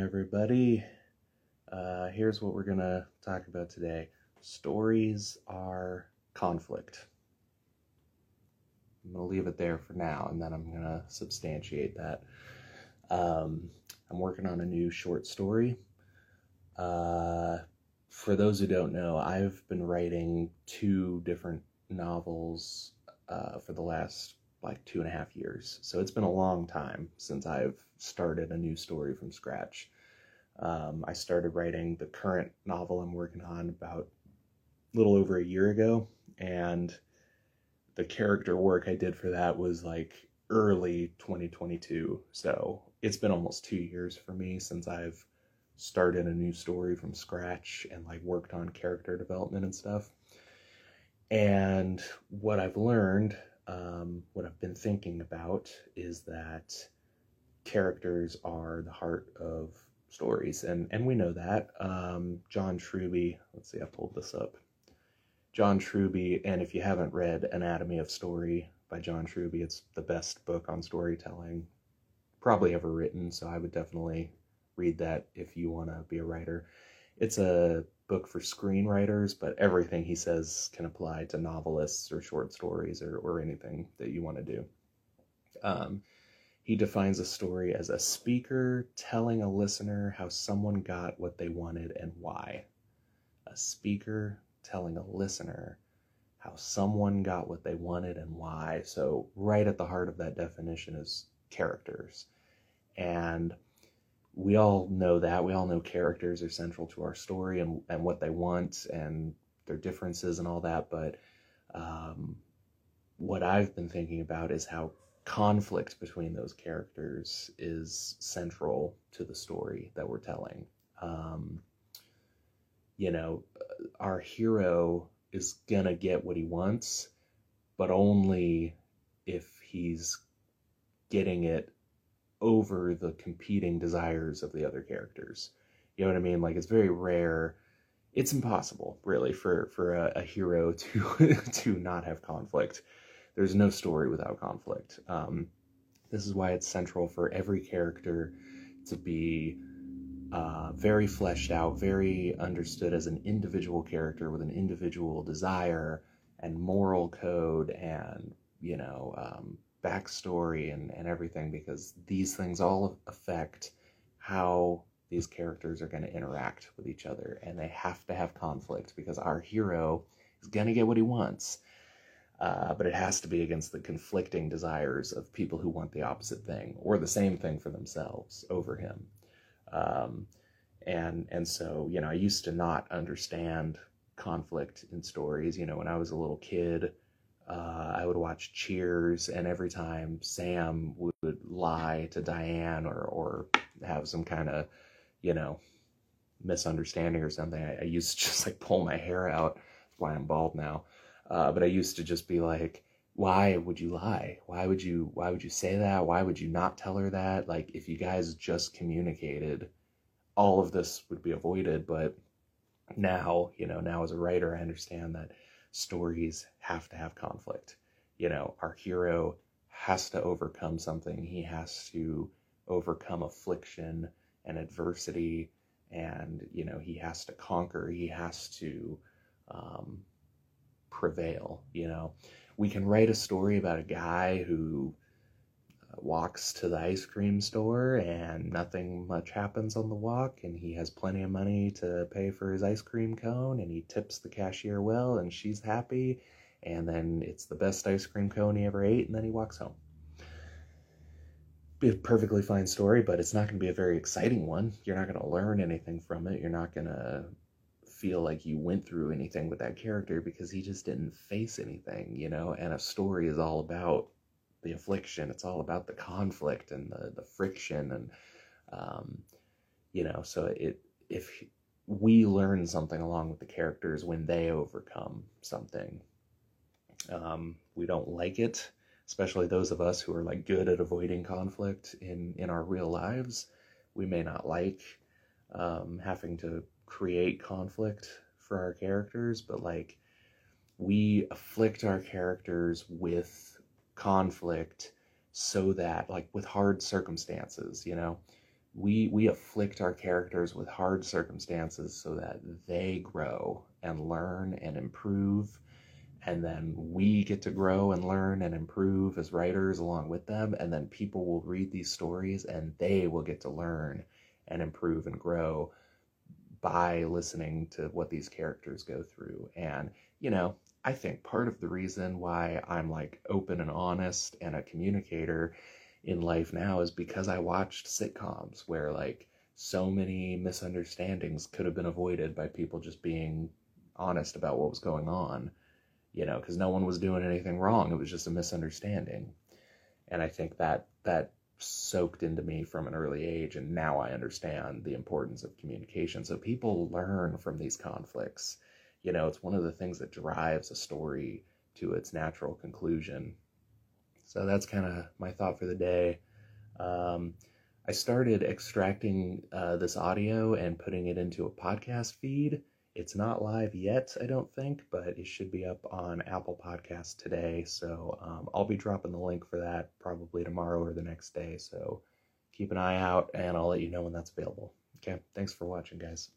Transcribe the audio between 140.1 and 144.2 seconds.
a hero to to not have conflict. There's no story